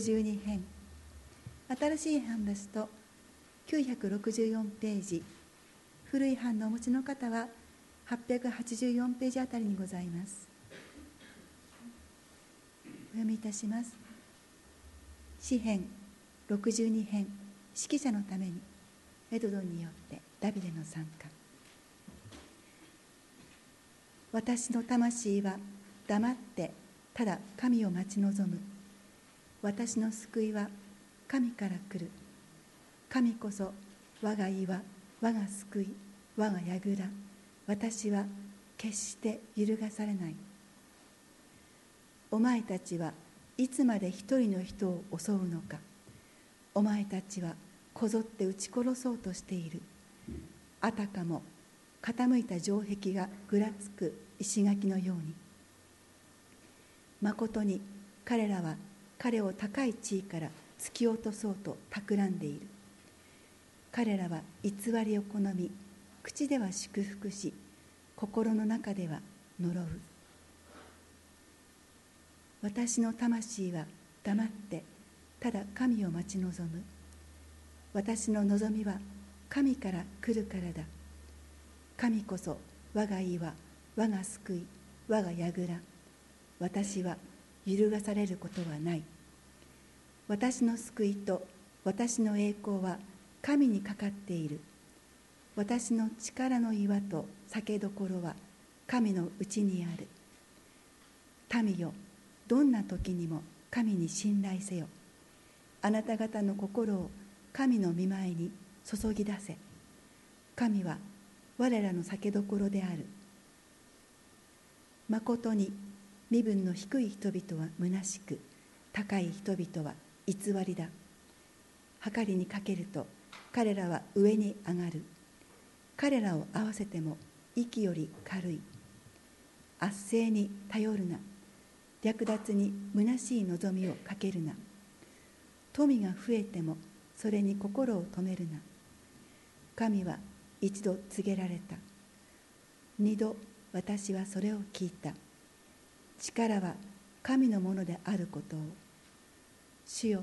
[0.00, 0.64] 12編。
[1.78, 2.88] 新しい版ですと
[3.68, 5.22] 964ページ。
[6.04, 7.46] 古い版のお持ちの方は
[8.08, 10.48] 884ページあたりにございます。
[12.84, 13.94] お読みいたします。
[15.38, 15.84] 詩編
[16.48, 17.26] 62編。
[17.76, 18.54] 指揮者のために。
[19.30, 21.28] エドドンによってダビデの参加。
[24.32, 25.56] 私の魂は
[26.08, 26.72] 黙って
[27.12, 28.69] ただ神を待ち望む。
[29.62, 30.68] 私の救いは
[31.28, 32.10] 神から来る。
[33.10, 33.72] 神こそ
[34.22, 34.80] 我が岩
[35.20, 35.88] 我が救い
[36.34, 37.04] 我が櫓。
[37.66, 38.24] 私は
[38.78, 40.34] 決して揺るがされない。
[42.30, 43.12] お前たちは
[43.58, 45.76] いつまで一人の人を襲うのか。
[46.72, 47.54] お前たちは
[47.92, 49.82] こぞって撃ち殺そうとしている。
[50.80, 51.42] あたかも
[52.00, 55.34] 傾いた城壁がぐらつく石垣のように。
[57.20, 57.82] まことに
[58.24, 58.76] 彼らは
[59.22, 60.48] 彼を高い地位から
[60.78, 62.66] 突き落とそうと企んでいる。
[63.92, 64.72] 彼らは偽
[65.04, 65.70] りを好み
[66.22, 67.52] 口では祝福し
[68.16, 69.20] 心の中では
[69.60, 69.86] 呪う。
[72.62, 73.84] 私の魂は
[74.24, 74.84] 黙って
[75.38, 76.82] ただ神を待ち望む。
[77.92, 78.94] 私の望みは
[79.50, 80.82] 神から来るからだ。
[81.98, 82.56] 神こそ
[82.94, 83.52] 我が岩
[83.96, 84.66] 我が救い
[85.08, 85.78] 我が櫓。
[86.58, 87.18] 私は
[87.70, 89.02] 揺るがされることはない。
[90.28, 91.46] 私の救いと
[91.84, 92.98] 私の栄光は
[93.42, 94.60] 神にかかっている。
[95.56, 98.34] 私の力の岩と酒どころは
[98.86, 100.06] 神のうちにある。
[101.62, 101.92] 民よ
[102.46, 104.86] どんな時にも神に信頼せよ。
[105.82, 107.10] あなた方の心を
[107.52, 108.50] 神の御前に
[108.84, 109.56] 注ぎ出せ。
[110.56, 110.98] 神は
[111.58, 113.06] 我らの酒どころである。
[115.08, 115.72] まことに
[116.30, 118.38] 身分の低い人々は虚しく
[118.92, 120.88] 高い人々は偽りだ。
[122.14, 123.06] 計りにかけると
[123.52, 125.02] 彼らは上に上がる。
[125.96, 127.16] 彼らを合わせても
[127.56, 128.60] 息より軽い。
[129.80, 131.18] 圧政に頼るな。
[132.00, 134.54] 略奪に虚しい望みをかけるな。
[135.72, 136.76] 富が増えても
[137.16, 138.60] それに心を止めるな。
[139.74, 140.18] 神は
[140.60, 141.74] 一度告げられた。
[143.00, 143.34] 二度
[143.72, 145.12] 私はそれを聞いた。
[146.20, 146.74] 力は
[147.22, 148.60] 神のものであることを。
[149.86, 150.22] 主よ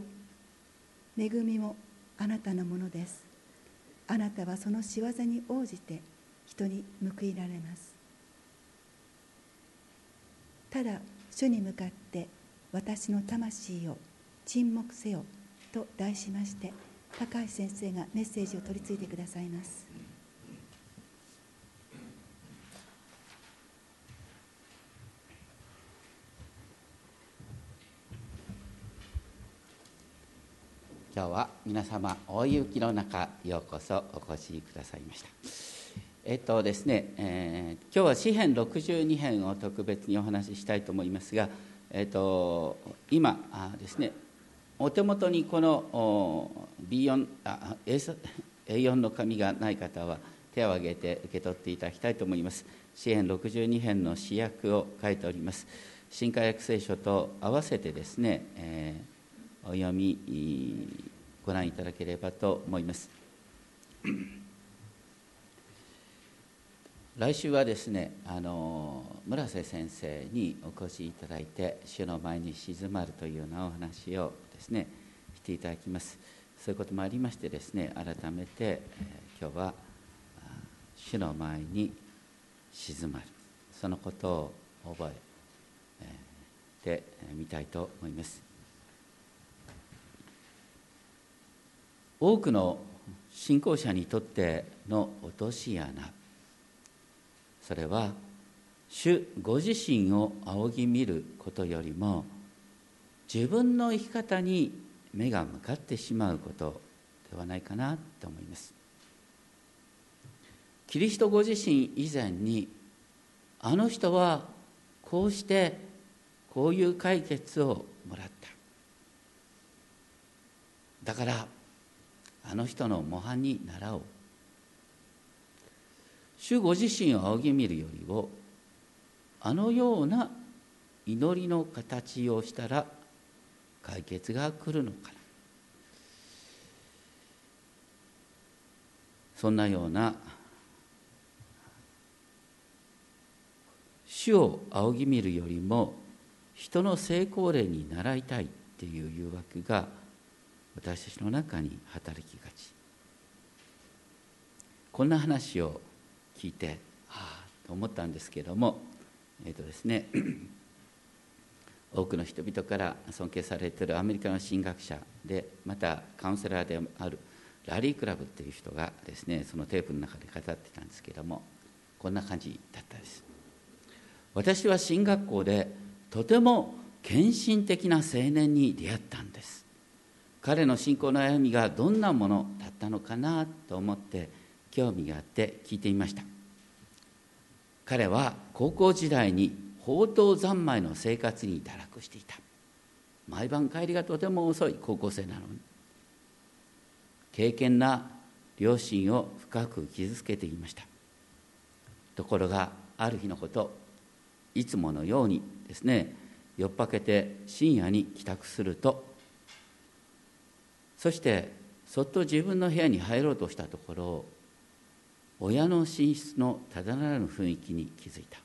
[1.18, 1.76] 恵みも
[2.18, 3.26] あなたのものです。
[4.08, 6.02] あなたはその仕業に応じて
[6.46, 7.96] 人に報いられます。
[10.70, 12.28] ただ主に向かって
[12.72, 13.98] 私の魂を
[14.46, 15.26] 沈黙せよ
[15.74, 16.72] と題しまして
[17.18, 19.88] 高橋先生がメッセージを取り次いでくださいます。
[31.18, 31.50] 今日は。
[31.66, 35.28] 皆様大雪の中ようこそお越しくださいました。
[36.24, 41.50] えっとですね、えー、今日は詩編62編を特別にお話ししたいと思いますが、
[41.90, 42.78] えっと、
[43.10, 44.12] 今あですね
[44.78, 46.52] お手元にこの
[46.88, 47.76] B4 あ
[48.68, 50.20] A4 の紙がない方は
[50.54, 52.64] 手を挙げて受け取っていただきたいと思います。
[52.94, 55.66] 詩編62編の詩訳を書いております。
[56.12, 59.17] 新海訳聖書と合わせてですね、えー
[59.70, 60.18] お読み
[61.46, 63.10] ご覧いただければと思います。
[67.18, 74.88] 来週はですねあの村瀬先生にお越しいただいて主の前に静まるというようなお話をですね
[75.36, 76.18] していただきます。
[76.58, 78.82] そういうこともありましてですね改めて、え
[79.42, 79.74] 今日は
[80.96, 81.92] 主の前に
[82.72, 83.26] 静まる。
[83.74, 84.54] そのこと
[84.86, 85.12] を覚
[86.02, 86.08] え
[86.84, 88.47] てみたいと思います。
[92.20, 92.80] 多くの
[93.32, 96.12] 信仰者にとっての落とし穴
[97.62, 98.12] それは
[98.90, 102.26] 主ご自身を仰ぎ見ることよりも
[103.32, 104.72] 自分の生き方に
[105.14, 106.80] 目が向かってしまうこと
[107.30, 108.74] ではないかなと思います。
[110.88, 112.70] キリストご自身以前に
[113.60, 114.46] あの人は
[115.02, 115.78] こうして
[116.54, 118.48] こういう解決をもらった。
[121.04, 121.48] だから
[122.50, 124.02] あの人の模範に習おう。
[126.38, 128.30] 主ご自身を仰ぎ見るよりを
[129.42, 130.30] あのような
[131.06, 132.86] 祈りの形をしたら
[133.82, 135.18] 解決が来るのかな。
[139.36, 140.16] そんなような
[144.06, 145.94] 主を仰ぎ見るよりも
[146.56, 148.48] 人の成功例に習いたいっ
[148.78, 149.88] ていう誘惑が
[150.78, 152.72] 私たちの中に働きがち。
[154.92, 155.82] こんな話を
[156.38, 156.80] 聞いて
[157.10, 158.80] ああと思ったんですけども
[159.46, 160.08] えっ、ー、とですね
[161.94, 167.20] 多くの人々から尊敬されているアメリカの神学者でまたカウンセラーである
[167.66, 171.44] ラリー・クラブっていう人がですねそのテープの中で語ってたんですけども
[172.00, 173.24] こんな感じだったです。
[174.34, 175.72] 私は進学校で
[176.10, 179.67] とても献身的な青年に出会ったんです。
[180.48, 184.30] 彼の信仰の歩みがどんなものだったのかなと思って
[184.72, 186.24] 興味があって聞いてみました。
[187.84, 192.38] 彼は高校時代に宝刀三昧の生活に堕落していた。
[193.28, 195.60] 毎晩帰りがとても遅い高校生なのに。
[197.34, 198.10] 敬虔な
[198.58, 200.84] 両親を深く傷つけていました。
[202.16, 203.74] ところがある日のこと
[204.56, 206.16] いつものようにですね
[206.56, 209.17] 酔っぱけて深夜に帰宅すると
[210.98, 211.52] そして
[211.86, 214.26] そっと自分の部屋に入ろうとしたところ
[215.40, 218.40] 親の寝室のただならぬ雰囲気に気づいた。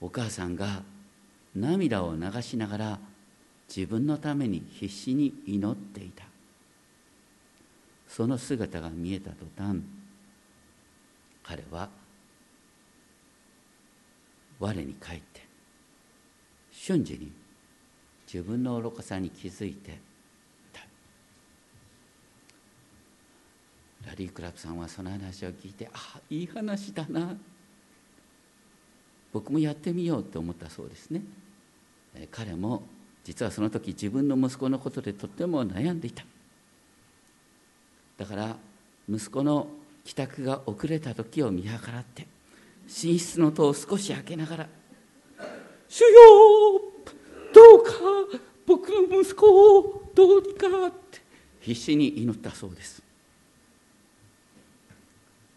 [0.00, 0.82] お母さんが
[1.54, 2.98] 涙を流しながら
[3.74, 6.24] 自分のために必死に祈っていた。
[8.08, 9.80] その姿が見えた途端
[11.42, 11.88] 彼は
[14.58, 15.40] 我に返って
[16.70, 17.32] 瞬時に
[18.30, 19.98] 自分の愚かさに気づいて
[20.74, 20.80] た
[24.06, 27.36] ラリー・クラプさんはその話を聞いてああいい話だな。
[29.32, 31.22] 僕もやってみようと思ったそうですね。
[32.30, 32.82] 彼も
[33.24, 36.24] 実はその時自分の息子のことでとっても悩んでいた。
[38.18, 38.56] だから
[39.08, 39.68] 息子の
[40.04, 42.26] 帰宅が遅れた時を見計らって
[42.86, 44.68] 寝室の戸を少し開けながら
[45.88, 46.08] 「主よ
[47.54, 47.92] どうか
[48.66, 51.22] 僕の息子をどうにか」って。
[51.60, 53.01] 必死に祈ったそうです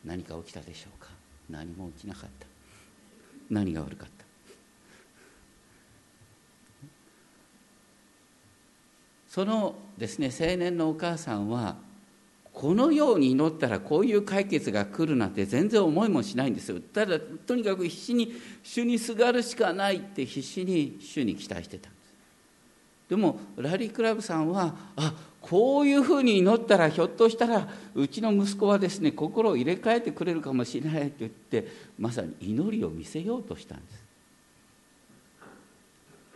[0.06, 1.10] 何か起きたでしょうか？
[1.50, 2.48] 何も起きなかった。
[3.50, 4.26] 何が悪かった？
[9.30, 11.76] そのですね青年のお母さんは
[12.54, 16.80] このように祈ったらこういう解決が来るなんて全然思いもしないんですよ。
[16.80, 22.14] ただとにかく必死に主にすがるしかないって必死に主に期待してたんです。
[23.10, 25.14] でもラリー・クラブさんはあ
[25.48, 31.68] こういうふうに祈ったらひょっとしたらうちの息子はですね心を入れ替えてくれるかもしれないと言って
[32.00, 34.06] まさに祈りを見せようとしたんです。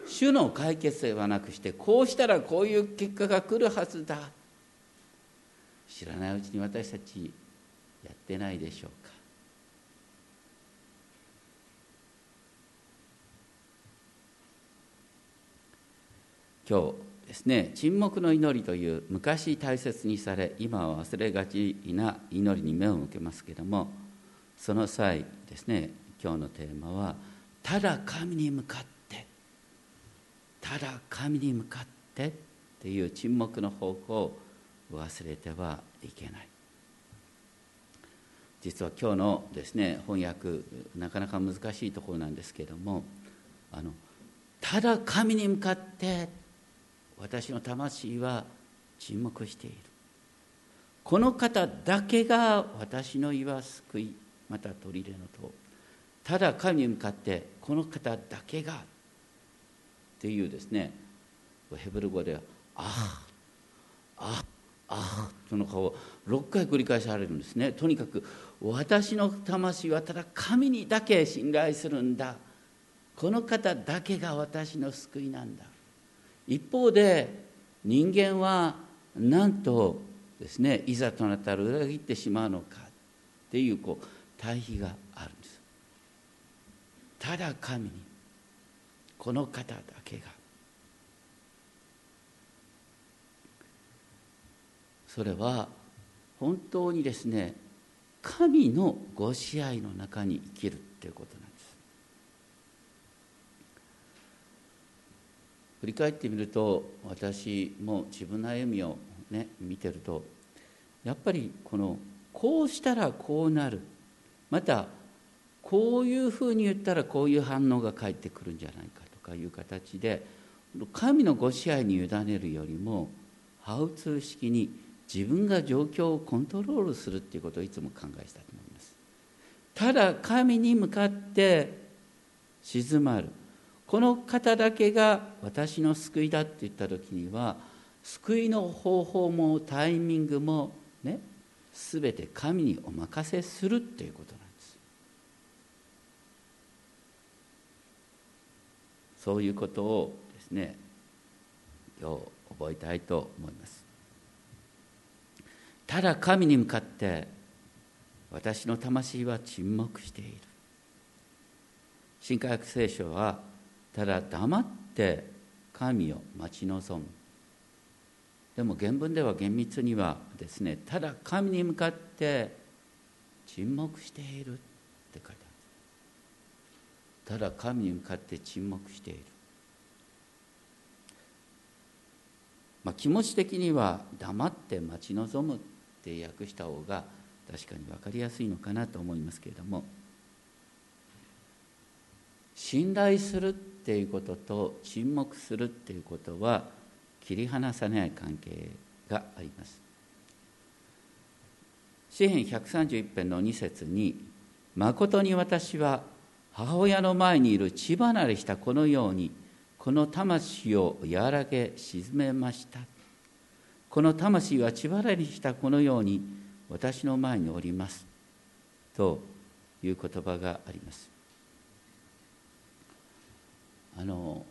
[0.05, 4.29] 主の解決ではなくしてこうしたらこういう結果が来るはずだ。
[5.87, 7.31] 知らないうちに私たち
[8.03, 9.09] やってないでしょうか。
[16.69, 23.91] 今日ですね沈黙の祈りという昔大切にされ今は忘れがちな祈りに目を向けますけども
[24.57, 25.91] その際ですね
[26.21, 27.15] 今日のテーマは
[27.61, 29.27] 「ただ神に向かって
[30.59, 31.85] ただ神に向かっ
[32.15, 32.31] て」っ
[32.81, 34.37] ていう沈黙の方向を
[34.91, 36.47] 忘れてはいけない。
[38.61, 40.61] 実は今日のですね翻訳
[40.97, 43.03] なかなか難しいところなんですけども
[43.71, 43.93] あの
[44.59, 46.38] ただ神に向かって
[47.19, 48.45] 私の魂は
[48.97, 49.75] 沈黙している。
[51.03, 54.13] この方だけが私の岩救い
[54.47, 55.51] また砦の塔
[56.23, 58.77] ただ神に向かってこの方だけがっ
[60.19, 60.91] ていうですね
[61.75, 62.41] ヘブル語では
[62.75, 63.25] 「あ
[64.17, 64.43] ああ
[64.89, 65.95] ああその顔を
[66.27, 67.71] 6回繰り返されるんですね。
[67.71, 68.23] とにかく
[68.61, 72.35] 私の魂はただ神にだけ信頼するんだ。
[73.15, 75.63] この方だけが私の救いなんだ。
[76.49, 77.29] 一方で
[77.85, 78.75] 人間は
[79.15, 80.01] なんと
[80.39, 85.61] ですねいざとなったら裏切ってしまうのかっていうこう対比があるんです。
[87.19, 87.91] ただ神に
[89.17, 90.23] この方だけが。
[95.07, 95.67] それは
[96.39, 97.53] 本当にですね
[98.21, 101.77] 神のご支配の中に生きるっていうことなんです
[105.81, 108.97] 振り返ってみると私も自分の歩みを
[109.31, 110.23] ね見てると
[111.03, 111.97] やっぱりこの
[112.33, 113.81] こうしたらこうなる。
[114.49, 114.87] また
[115.61, 120.25] こういうふうに言ったらこういう反応が返ってくるんじゃないかとかいう形で
[120.93, 123.09] 神のご支配に委ねるよりも
[123.61, 124.69] ハウツー式に
[125.13, 128.95] 自分が状況をコントロールするっていうことをいつも考えしたと思います。
[129.75, 131.71] ただ神に向かって
[132.63, 133.29] 静まる。
[133.89, 137.55] この方だけが私の救いだって言った時には
[138.03, 141.19] 救いの方法もタイミングもね
[141.73, 144.77] 全て神にお任せするっていうことなんです。
[149.17, 150.75] そういうことをですね
[151.99, 152.21] 今日
[152.59, 153.83] 覚えたいと思います。
[155.87, 157.27] ただ神に向かって
[158.31, 160.37] 私の魂は沈黙している。
[162.21, 163.48] 新科学聖書は
[163.99, 164.65] ただ黙っ
[164.95, 165.25] て
[165.73, 167.05] 神を待ち望む。
[168.55, 172.55] でも原文では厳密にはですねただ神に向かって
[173.45, 174.55] 沈黙しているっ
[175.11, 175.27] て書いて
[177.27, 179.19] あるただ神に向かって沈黙している。
[182.85, 185.59] まあ、気持ち的には黙って待ち望むっ
[186.01, 187.03] て訳した方が
[187.51, 189.83] 確かに分かりやすいのかなと思いますけれども。
[192.55, 196.65] 信頼するっていうことと沈黙するっていうことは
[197.21, 198.69] 切り離さない関係
[199.09, 199.79] があります。
[202.09, 204.19] 詩編131編の2節に
[204.75, 206.03] 「まことに私は
[206.51, 209.31] 母親の前にいる血離れしたこのように
[209.77, 212.79] この魂を和らげ沈めました」
[213.89, 216.21] この魂は血離れしたこのように
[216.69, 218.05] 私の前におります
[218.95, 219.19] と
[219.81, 221.09] いう言葉があります
[223.99, 224.45] あの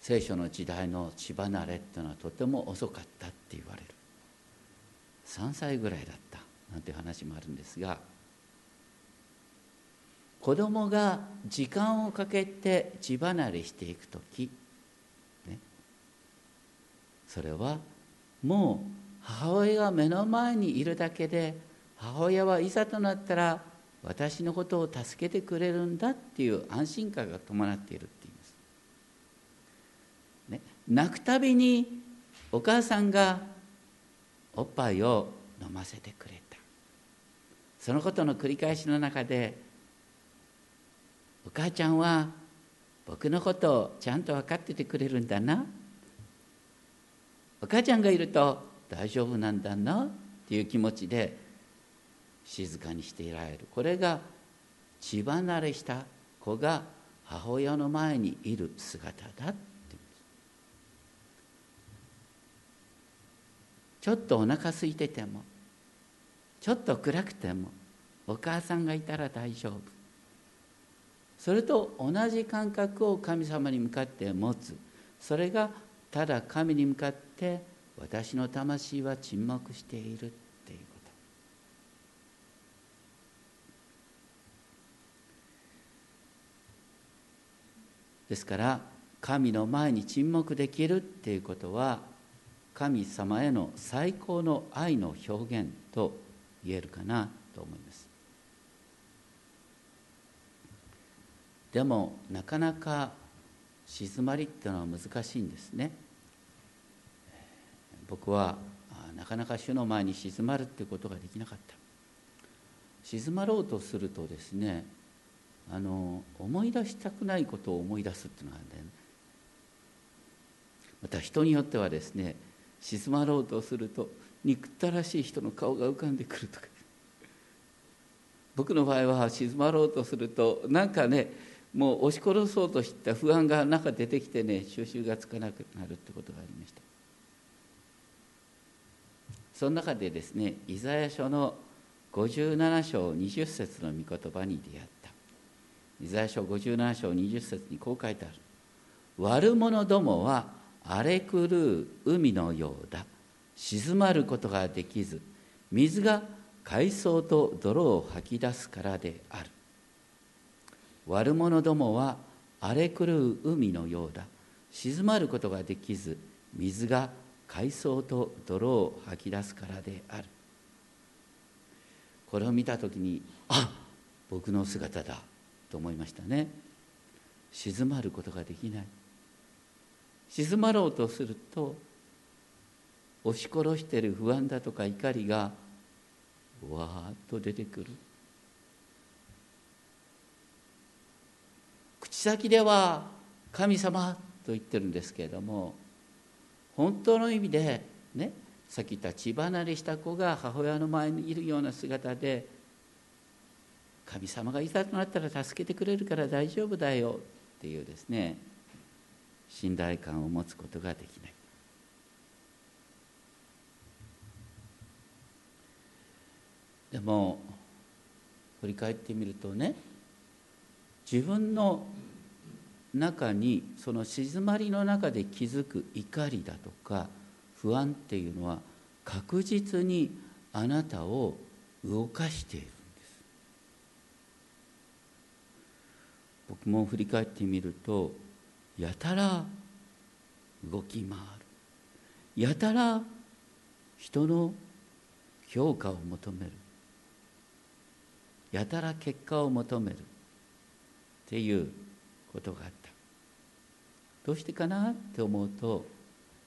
[0.00, 3.86] 聖書の時代の血離れっていうのはとても遅かったって言われる
[5.26, 6.40] 3歳ぐらいだった
[6.70, 7.98] なんて話もあるんですが
[10.42, 14.50] 子供が時間をかけて血離れしていく時、
[15.48, 15.58] ね、
[17.26, 17.78] それは
[18.42, 18.86] もう
[19.22, 21.56] 母親が目の前にいるだけで
[21.96, 23.62] 母親はいざとなったら
[24.04, 28.10] 私のことを助けてくれるんだっていう安心感が伴っている。
[30.88, 32.00] 泣くたびに
[32.52, 33.40] お母さんが
[34.54, 35.28] おっぱいを
[35.60, 36.56] 飲ませてくれた。
[37.78, 39.56] そのことの繰り返しの中で
[41.46, 42.28] お母ちゃんは
[43.06, 45.64] 僕のことをちゃんと分かっててくれるんだな。
[47.60, 50.08] お母ちゃんがいると大丈夫なんだなっ
[50.48, 51.36] ていう気持ちで
[52.44, 53.66] 静かにしていられる。
[53.72, 54.20] これが
[55.00, 56.04] 血離れした
[56.40, 56.82] 子が
[57.24, 59.56] 母親の前にいる姿だって
[64.06, 65.42] ちょっとお腹空いてても
[66.60, 67.70] ちょっと暗くても
[68.28, 69.80] お母さんがいたら大丈夫。
[71.36, 74.76] それと同じ感覚を神様に向かって持つ。
[75.18, 75.70] それが
[76.12, 77.64] ただ神に向かって
[77.98, 80.28] 私の魂は沈黙しているっ
[80.64, 81.10] ていうこと。
[88.28, 88.80] ですから
[89.20, 92.14] 神の前に沈黙できるっていうことは
[92.76, 96.12] 神様への最高の愛の表現と
[96.62, 98.06] 言えるかなと思います。
[101.72, 103.12] でもなかなか
[103.86, 105.90] 静まりっていうのは難しいんですね。
[108.08, 108.58] 僕は
[109.16, 111.74] なかなか主の前に静まるっていうことができなかった。
[113.02, 114.84] 静まろうとするとですね
[115.72, 118.90] あの思い出したくないことを思い出すっていうのがあるんだよね。
[121.00, 122.36] また人によってはですね
[122.86, 124.08] 静まろうとすると
[124.44, 126.66] 憎ったらしい人の顔が浮かんでくるとか。
[128.54, 131.32] 僕の場合は静まろうとするとなんかね
[131.74, 136.80] もう押し殺そうとした不安が中出てきてね収集がつかなくなるってことがありました。
[139.52, 141.54] その中でですねイザヤ書の
[142.12, 145.10] 57章20節の御言葉に出会った。
[146.00, 148.34] イザヤ書57章20節にこう書いてある。
[149.18, 150.54] 悪者どもは
[150.88, 153.04] 荒れ狂う海のようだ。
[153.56, 155.20] 静まることができず
[155.72, 156.22] 水が
[156.62, 159.50] 海藻と泥を吐き出すからである。
[161.06, 162.16] 悪者どもは
[162.60, 164.24] 荒れ狂う海のようだ。
[164.70, 166.18] 静まることができず
[166.54, 167.10] 水が
[167.46, 170.24] 海藻と泥を吐き出すからである。
[172.30, 173.70] これを見た時にあ
[174.28, 175.20] 僕の姿だ
[175.70, 176.48] と思いましたね。
[177.52, 178.84] 静まることができない。
[180.30, 181.74] 静まろうとすると
[183.24, 185.52] 押し殺してる不安だとか怒りが
[186.68, 187.86] わーっと出てくる。
[192.00, 193.06] 口先では
[193.52, 195.74] 神様と言ってるんですけれども
[196.76, 197.82] 本当の意味で
[198.14, 198.32] ね
[198.68, 202.46] さっき言った血離れした子が母親の前にいるような姿で
[204.04, 207.18] 神様がいざとなったら助けてくれるから大丈夫だよ
[207.58, 208.36] っていうですね
[209.48, 211.32] 信頼感を持つことができない。
[216.92, 217.38] でも
[218.60, 219.74] 振り返ってみるとね
[221.10, 221.84] 自分の
[222.94, 227.08] 中にその静まりの中で気づく怒りだとか
[227.56, 228.60] 不安っていうのは
[229.04, 230.10] 確実に
[230.52, 231.34] あなたを
[231.84, 233.20] 動かしているんです。
[236.48, 238.12] 僕も振り返ってみると
[238.78, 239.44] やたら
[240.70, 242.42] 動き回る。
[242.42, 243.00] やたら
[243.96, 244.52] 人の
[245.48, 246.52] 評価を求める。
[248.52, 250.00] やたら結果を求めるっ
[251.26, 251.70] ていう
[252.32, 252.90] ことがあった。
[254.24, 255.84] どうしてかなって思うと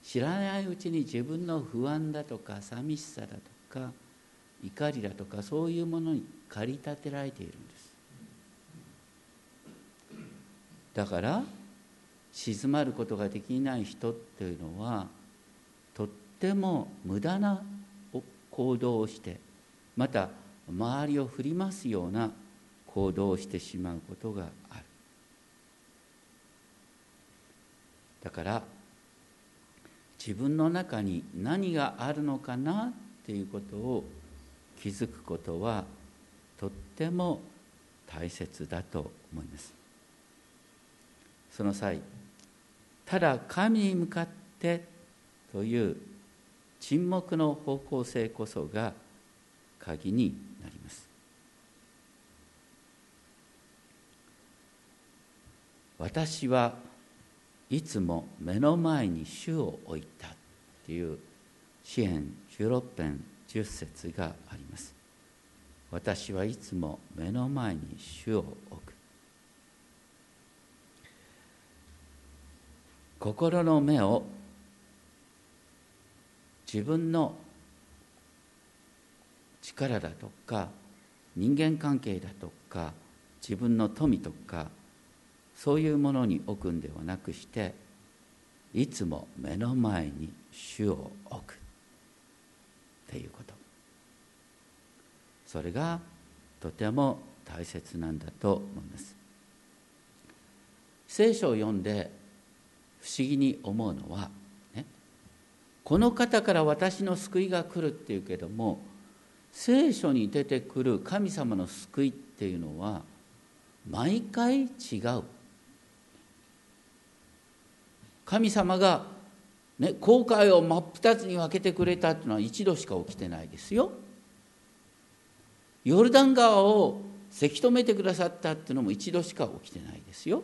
[0.03, 3.91] 知らないうちに自分の不安だとか寂しさだとか
[4.63, 7.93] 怒りだとかそういうものに駆り立てられているんです。
[10.93, 11.43] だから
[12.31, 15.07] 静まることができない人っていうのは
[15.93, 16.07] とっ
[16.39, 17.63] ても無駄な
[18.51, 19.39] 行動をして
[19.95, 20.29] また
[20.69, 22.31] 周りを振りますような
[22.87, 24.83] 行動をしてしまうことがある。
[28.23, 28.63] だから
[30.19, 34.03] 自分の中に何があるのかなっていうことを
[34.81, 35.85] 気づくことは
[36.57, 37.39] とっても
[38.05, 39.73] 大切だと思います。
[41.51, 42.01] その際
[43.09, 44.27] ただ神に向かっ
[44.59, 44.83] て
[45.51, 45.97] という
[46.79, 48.93] 沈黙の方向性こそが
[49.79, 51.09] 鍵になります。
[55.97, 56.75] 私は
[57.71, 60.31] いつも目の前に主を置いたっ
[60.85, 61.17] ていう
[61.83, 64.93] 詩篇16編10節があります。
[65.89, 68.88] 私はいつも目の前に主を置く。
[73.19, 74.23] 心の目を
[76.71, 77.35] 自分の
[79.61, 80.69] 力だとか
[81.35, 82.93] 人間関係だとか
[83.41, 84.67] 自分の富とか
[85.53, 87.73] そういうものに置くんではなくして
[88.73, 91.55] いつも目の前に主を置くっ
[93.11, 93.53] ていうこと。
[95.45, 95.99] それが
[96.59, 99.15] とても大切なんだと思います。
[101.07, 102.11] 聖書を読んで
[103.01, 104.29] 不思議に思うのは、
[104.73, 104.85] ね、
[105.83, 108.79] この方から私の救いが来るっていうけども
[109.51, 113.01] 聖書に出てくる神様の救いっていうのは
[113.89, 114.67] 毎回違
[115.17, 115.23] う
[118.25, 119.05] 神様が、
[119.79, 123.91] ね、航海を真っ二つに分けてくれたっていうのは一度しか起きてないですよ。
[125.83, 130.43] ヨルダン川をせき止めてくださったっていうのも一度しか起きてないですよ。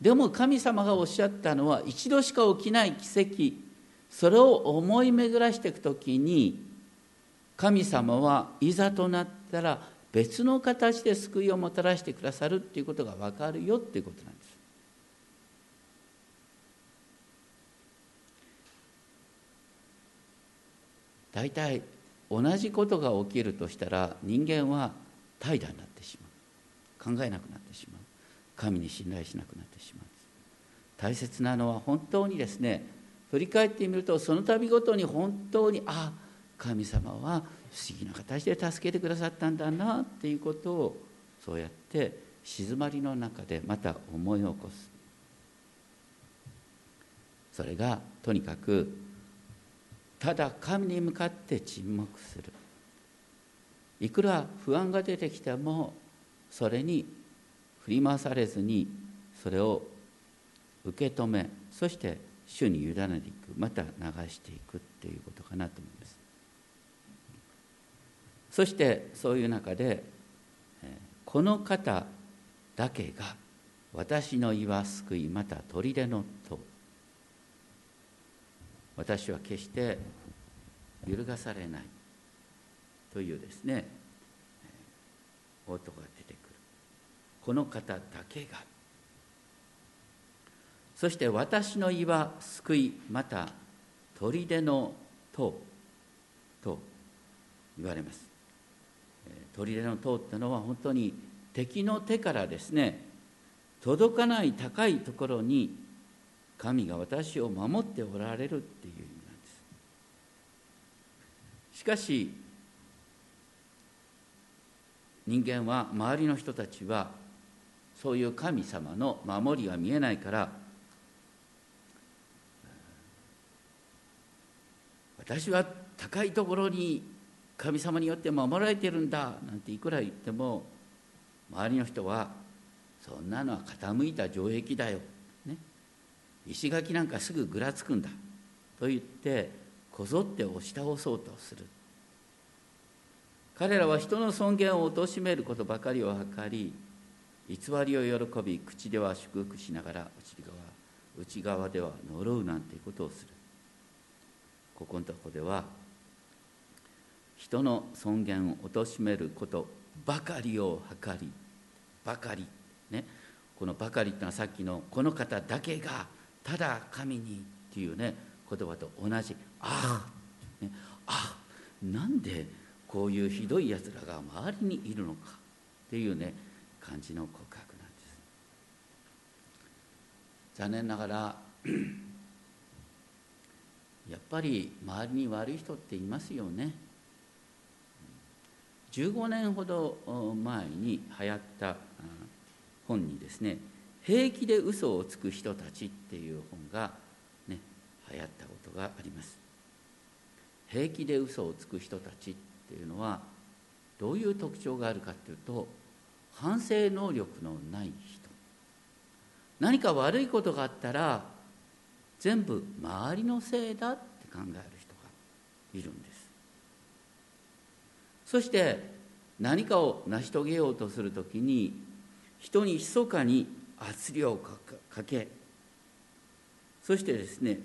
[0.00, 3.68] でも神様がおっしゃったのは一度しか起きない奇跡。
[4.10, 6.64] それを思い巡らしていく時に
[7.56, 9.82] 神様はいざとなったら
[10.12, 14.48] 別の形で救いをもたらしてくださるっていうことが分かるよっていうことなんです。
[21.32, 21.82] 大体
[22.30, 24.92] 同じことが起きるとしたら人間は
[25.38, 27.16] 怠惰になってしまう。
[27.16, 27.97] 考えなくなってしまう。
[28.58, 30.06] 神に信頼しなくなってしまう。
[30.98, 32.84] 大切なのは本当にですね
[33.30, 36.12] 振り返ってみるとその度ごとに本当にあ
[36.58, 40.96] 神様は不思議な形で助けてくださったんだなっていうことを
[41.44, 44.90] そうやって静まりの中でまた思い起こす。
[47.52, 48.92] それがとにかく
[50.18, 52.52] ただ神に向かって沈黙する。
[54.00, 55.92] いくら不安が出てきても
[56.50, 57.17] それに
[57.88, 58.86] 振り回されずに
[59.42, 59.80] それを
[60.84, 63.88] 受け止めそして主に委ねていくまた流
[64.28, 66.18] していくっていうことかなと思います。
[68.50, 70.04] そしてそういう中で
[71.24, 72.04] この方
[72.76, 73.36] だけが
[73.94, 76.58] 私の岩救いまた砦の塔。
[78.96, 79.96] 私は決して
[81.06, 81.82] 揺るがされない
[83.14, 83.86] というですね
[85.66, 86.17] 応答が
[87.48, 88.58] この方だけが。
[90.94, 93.48] そして私の岩救いまた
[94.18, 94.92] 砦の
[95.32, 95.58] 塔
[96.62, 96.78] と
[97.78, 98.28] 言われます。
[99.56, 101.14] 砦の塔ってのは本当に
[101.54, 103.00] 敵の手からですね
[103.80, 105.74] 届かない高いところに
[106.58, 109.46] 神が私を守っておられるっていう意味なんで
[111.72, 111.78] す。
[111.78, 112.30] しかし
[115.26, 117.26] 人間は周りの人たちは
[118.00, 120.48] そういう神様の守りが見えないから
[125.18, 125.64] 私は
[125.96, 127.02] 高いところに
[127.56, 130.62] 神様によって守られてるんだなんていくら言っても
[131.52, 132.28] 周りの人は
[133.00, 135.00] そんなのは傾いた城壁だよ、
[135.46, 135.56] ね、
[136.46, 138.08] 石垣なんかすぐぐらつくんだ。
[138.78, 139.50] と言って
[139.90, 141.66] こぞって押し倒そうとする。
[143.56, 146.72] 彼らは人の尊厳を貶めることばかりを図り
[147.48, 147.56] 偽
[147.86, 150.58] りを喜び口では祝福しながら内側
[151.18, 153.28] 内側では呪うなんていうことをする。
[154.74, 155.64] ここのとこでは
[157.36, 159.66] 人の尊厳を貶めること
[160.04, 161.30] ばかりを図り
[162.04, 162.46] ばかり
[162.90, 163.04] ね。
[163.58, 166.06] このばかりっていうのはさっきのこの方だけが
[166.44, 168.14] ただ神にっていうね
[168.48, 169.34] 言葉と同じ。
[169.60, 170.06] あ
[170.60, 170.70] あ、ね、
[171.06, 171.36] あ
[171.82, 172.46] なんで
[172.86, 175.30] こういうひどいやつらが周りにいるのか
[175.86, 176.34] っていうね。
[176.88, 177.72] 感じの告白なんで
[180.54, 180.54] す。
[180.54, 181.36] 残念ながら
[184.08, 186.72] やっぱり周りに悪い人っていますよね。
[188.92, 189.98] 15年ほど
[190.42, 191.76] 前に流行った
[192.86, 193.58] 本にですね
[194.02, 196.94] 「平気で嘘をつく人たち」っていう本が
[197.46, 197.58] ね
[198.10, 199.38] 流行ったことがあります。
[200.68, 202.34] 平気で嘘をつく人たちっ
[202.68, 203.20] ていうのは
[203.98, 205.68] どういう特徴があるかっていうと
[206.40, 208.28] 反省能力のない人。
[209.60, 211.24] 何か悪いことがあったら
[212.18, 215.00] 全部周りのせいだって考える人が
[215.74, 216.30] いるんです。
[218.24, 218.98] そして
[219.40, 221.74] 何かを成し遂げようとするときに
[222.38, 223.46] 人に密かに
[223.78, 224.36] 圧力を
[224.90, 225.28] かけ
[226.82, 227.58] そしてですね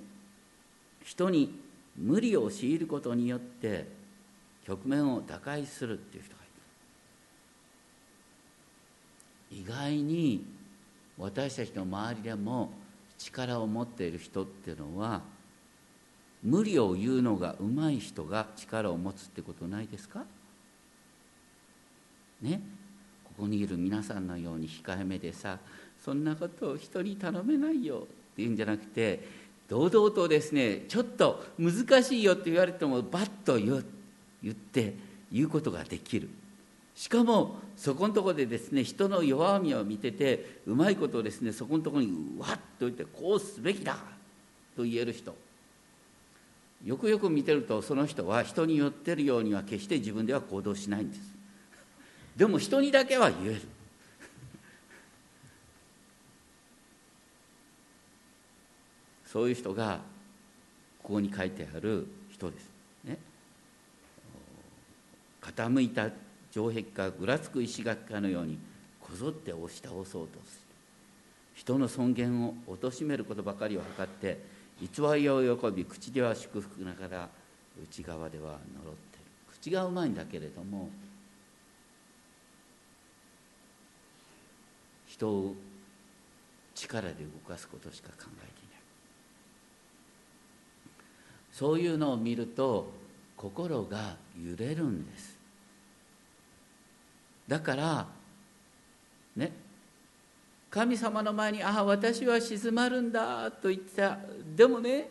[1.04, 1.60] 人に
[1.98, 3.88] 無理を強いることによって
[4.66, 6.52] 局面を打開するっていう人がいる
[9.54, 10.44] 意外に
[11.18, 12.72] 私たちの周りでも
[13.20, 15.22] 力を持っている人っていうのは
[16.42, 20.26] 無理を言うのがうまい人が力を持つってことないですか？
[22.42, 22.60] ね？
[23.24, 25.60] ここにいる皆さんのように控えめでさ
[26.04, 29.26] そんなことを人に頼めないよっていうんじゃなくて
[29.70, 33.80] 堂々とですねちょっと難しいよって言われてもバッと言
[34.52, 34.96] って
[35.32, 36.30] 言うことができる。
[36.96, 43.98] しかもそこのところでですね人の弱みを見ててうまいことをですねそこのところにわっと言ってこうすべきだ
[44.76, 45.36] と言える人。
[46.86, 51.22] よくよく見てるとその人は人に寄ってるようには決して自分では行動しないんです。
[52.36, 53.62] でも人にだけは言える。
[59.26, 60.02] そういう人が
[61.02, 62.70] ここに書いてある人です。
[63.04, 63.18] ね。
[65.42, 66.10] 傾いた
[66.54, 68.60] 城壁かぐらつく石垣かのように
[69.02, 70.28] こぞって押し倒そうとする
[71.56, 74.40] 人の尊厳を貶めることばかりを図って
[74.80, 77.30] 偽りを喜び口では祝福ながら
[77.84, 80.90] 内側では呪ってる口がうまいんだけれども
[85.08, 85.56] 人を
[86.76, 88.80] 力で動かすことしか考えていない。
[91.52, 92.92] そういうのを見ると
[93.38, 95.43] 心が揺れるんです。
[97.48, 98.08] だから
[99.36, 99.52] ね
[100.70, 104.18] 神様の前に「ああ私は静まるんだ」と言った。
[104.56, 105.10] でもね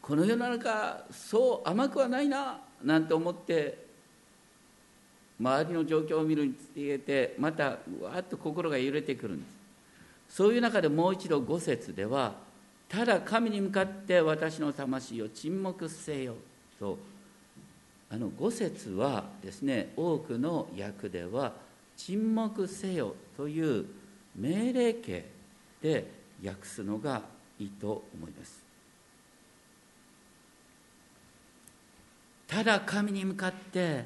[0.00, 3.86] この世の中そう甘くはないななんて思って
[5.40, 9.48] 周りの状況を見るにつれてまたうわっと心が揺れてくるんで
[10.28, 10.36] す。
[10.36, 12.34] そういう中でもう一度五節では
[12.88, 16.34] ただ神に向かって私の魂を沈黙せよ
[16.78, 16.98] と
[18.12, 21.54] あの五節はですね多くの訳では
[21.96, 23.86] 沈黙せよという
[24.36, 25.30] 命令形
[25.80, 26.10] で
[26.44, 27.22] 訳すのが
[27.58, 28.62] いいと思います。
[32.46, 34.04] ただ神に向かって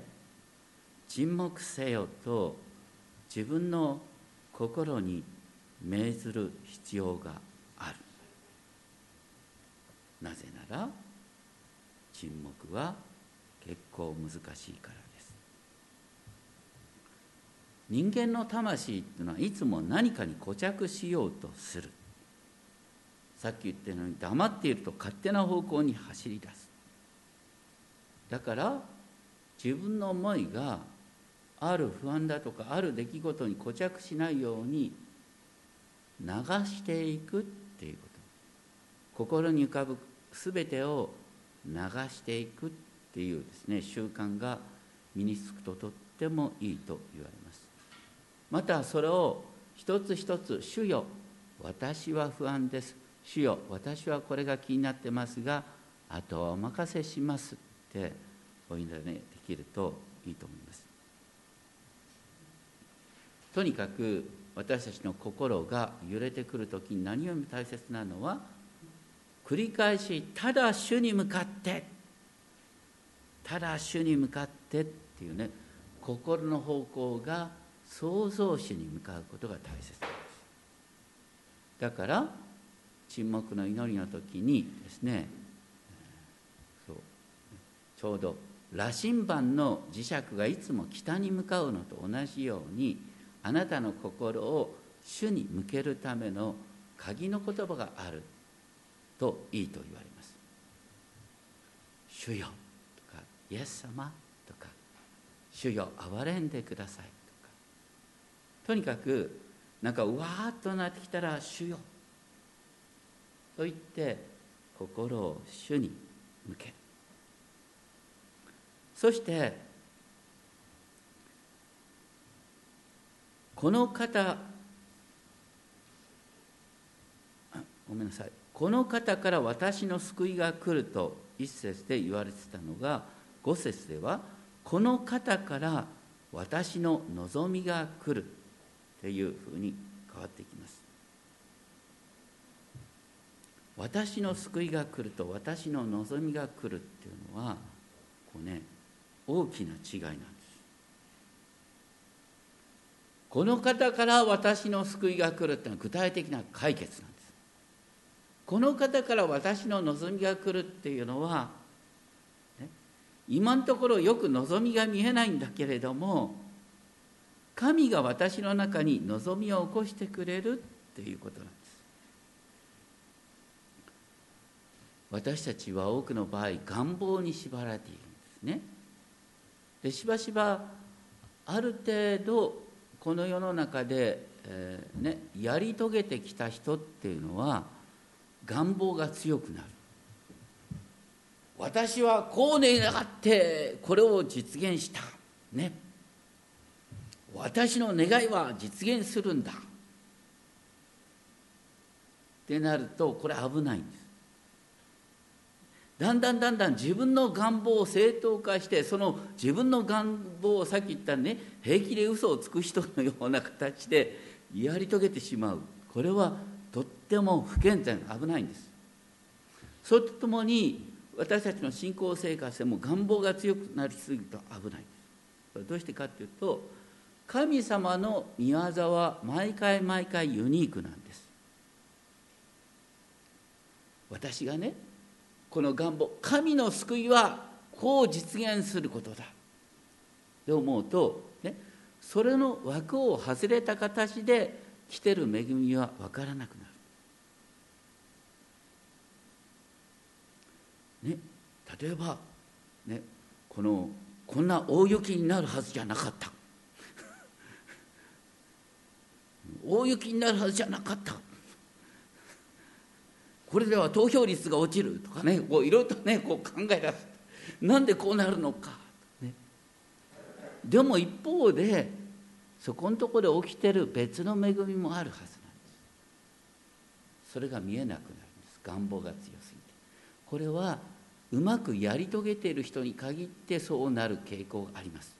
[1.09, 2.55] 沈黙せよと
[3.35, 3.99] 自分の
[4.53, 5.25] 心に
[5.83, 7.33] 命ずる必要が
[7.77, 7.97] ある。
[10.23, 10.89] なぜなら
[12.13, 12.95] 沈黙は
[13.67, 15.35] 結構難しいからです。
[17.91, 21.91] 人間の魂っていうのはいつも何かに固着しようとする。
[23.39, 26.69] さっき言ったように黙っていると勝手な方向に走り出す。
[28.31, 28.83] だから
[29.63, 30.79] 自分の思いが
[31.61, 34.93] ある不安だとかある出来事に固着しないように
[36.21, 36.27] 流
[36.65, 37.43] していくっ
[37.79, 38.01] ていうこ
[39.17, 39.25] と。
[39.25, 39.97] 心に浮かぶ
[40.33, 41.11] 全てを
[41.65, 41.73] 流
[42.11, 42.86] していくって
[43.17, 44.59] ていうですね習慣が
[45.15, 47.67] 身につくととってもいいと言われます。
[48.51, 49.43] またそれを
[49.75, 51.07] 一つ一つ「主よ
[51.63, 55.65] 私は不安です」「主よ私はこれが気になってますが
[56.11, 57.59] あとはお任せします」っ
[57.91, 58.13] て
[58.69, 59.95] お祈りできると
[60.27, 60.85] いいと思います。
[63.55, 68.41] とにかく私たちの心が揺れてくる時に何よりも大切なのは
[69.47, 71.96] 繰り返しただ主に向かって
[73.47, 75.49] ただ主に向かってっていうね
[76.03, 77.49] 心の方向が
[77.87, 80.21] 創造主に向かうことが大切なんです。
[81.79, 82.29] だから
[83.09, 85.29] 沈黙の祈りの時にですね
[86.89, 86.97] そう
[87.97, 88.37] ちょうど
[88.73, 92.99] 羅針盤の磁石がいつも北に向かうのと同じように
[93.45, 96.57] あなたの心を主に向けるための
[96.99, 98.23] 鍵の言葉がある
[99.21, 100.37] といいと言われます
[102.11, 102.49] 「主よ」
[103.51, 104.13] 「イエス様」
[104.47, 104.69] とか
[105.53, 107.51] 「主よ憐れんでください」とか。
[108.67, 109.41] とにかく
[109.83, 111.79] なんかうわーっとなってきたら「主よ」
[113.57, 114.19] と言って
[114.79, 115.97] 心を主に
[116.47, 116.75] 向ける。
[118.95, 119.57] そして
[123.55, 124.39] この方
[127.89, 128.33] ごめんなさい。
[128.53, 133.05] この方から私の救いが来ると一節で言われてたのが
[133.47, 134.21] 五節では
[134.65, 135.87] この方から
[136.33, 138.27] 私の望みが来るっ
[139.01, 139.73] ていうふうに
[140.13, 140.83] 変わっていきます。
[143.77, 147.57] 私の救いが来ると私の望みが来るっていうのは
[148.33, 148.63] こうね
[149.27, 150.27] 大きな違いなんです。
[153.31, 157.33] この方から私の救いが来るっていうのは具体的な解決なんです。
[158.47, 161.51] この方から私の望みが来るっていうのは、
[163.29, 166.35] 今のところよく望みが見えないんだけれども
[167.55, 170.63] 神が私の中に望みを起こしてくれる
[170.93, 171.57] っていうことなんです。
[175.11, 178.07] 私たちは多くの場合願望に縛られているんで
[178.41, 178.61] すね。
[179.83, 180.61] でしばしば
[181.47, 182.55] ある程度
[183.01, 187.65] この世の中で、えー、ね、やり遂げてきた人っていうのは
[188.45, 189.69] 願望が強くなる。
[191.59, 195.01] 私はこう願ってこれを実現した。
[195.53, 195.73] ね。
[197.35, 199.53] 私の願いは実現するんだ。
[199.53, 199.55] っ
[202.47, 204.07] てなるとこれ危ないんです。
[205.99, 214.19] だんだんだんだん自分の願望を正当化してその自分の願望をさっき言ったね平気で嘘をつく人のような形で
[214.55, 215.61] やり遂げてしまう。
[215.93, 216.35] これは
[216.71, 218.71] とっても不健全危ないんです。
[219.83, 224.81] それとともに私たちの信仰生活でも願望が強くなりすぎると危ない。
[225.55, 226.63] ですどうしてかっていうと
[227.27, 231.27] 神様の御業は毎回毎回ユニークなんです。
[234.11, 234.75] 私がね
[235.51, 239.25] この願望神の救いはこう実現することだ。
[239.25, 239.27] っ
[240.47, 241.55] て思うと、ね、
[242.01, 244.55] それの枠を外れた形で
[244.89, 246.57] 来てる恵みは分からなくな
[251.05, 251.11] る。
[251.11, 251.19] ね、
[251.81, 252.19] 例えば、
[252.87, 253.03] ね、
[253.49, 253.89] この
[254.27, 256.31] こんな大雪になるはずじゃなかった。
[259.67, 261.17] 大雪になるはずじゃなかった。
[263.47, 267.07] これでは投票率が落ちるとかねこういろいろとねこう考え出す
[267.63, 268.73] なんでこうなるのか、
[269.23, 269.33] ね、
[270.65, 271.89] でも一方で
[272.61, 275.35] そこのところで起きてる別の恵みもあるはずなんで
[277.27, 277.33] す。
[277.33, 278.15] それが見えなくなるんで
[278.49, 278.61] す。
[278.65, 279.47] 願望が強すぎて。
[280.27, 280.79] これは
[281.33, 285.15] うまくやり遂げている人に限ってそうなる傾向があります。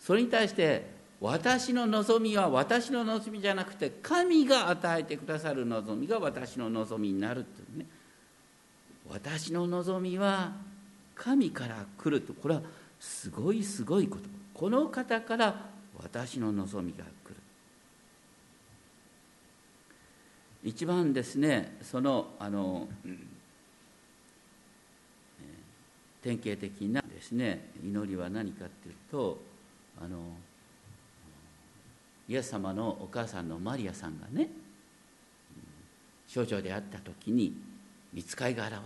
[0.00, 7.86] それに対して私の望みは私の望みじゃなくて神が与えてくださる望みが私の望みになるっていうね。
[9.10, 10.52] 私の望みは
[11.14, 12.62] 神から来るとこれは
[13.00, 14.22] すごいすごいこと。
[14.54, 15.70] この方から
[16.02, 17.36] 私の望みが来る
[20.68, 22.86] 一番ですねそのあの、
[26.22, 29.38] 典型的なですね祈りは何かっていうと
[29.98, 30.18] あの
[32.28, 34.50] イエス様のお母さんのマリアさんがね
[36.26, 37.56] 少女であった時に
[38.12, 38.82] 見つかいが現れて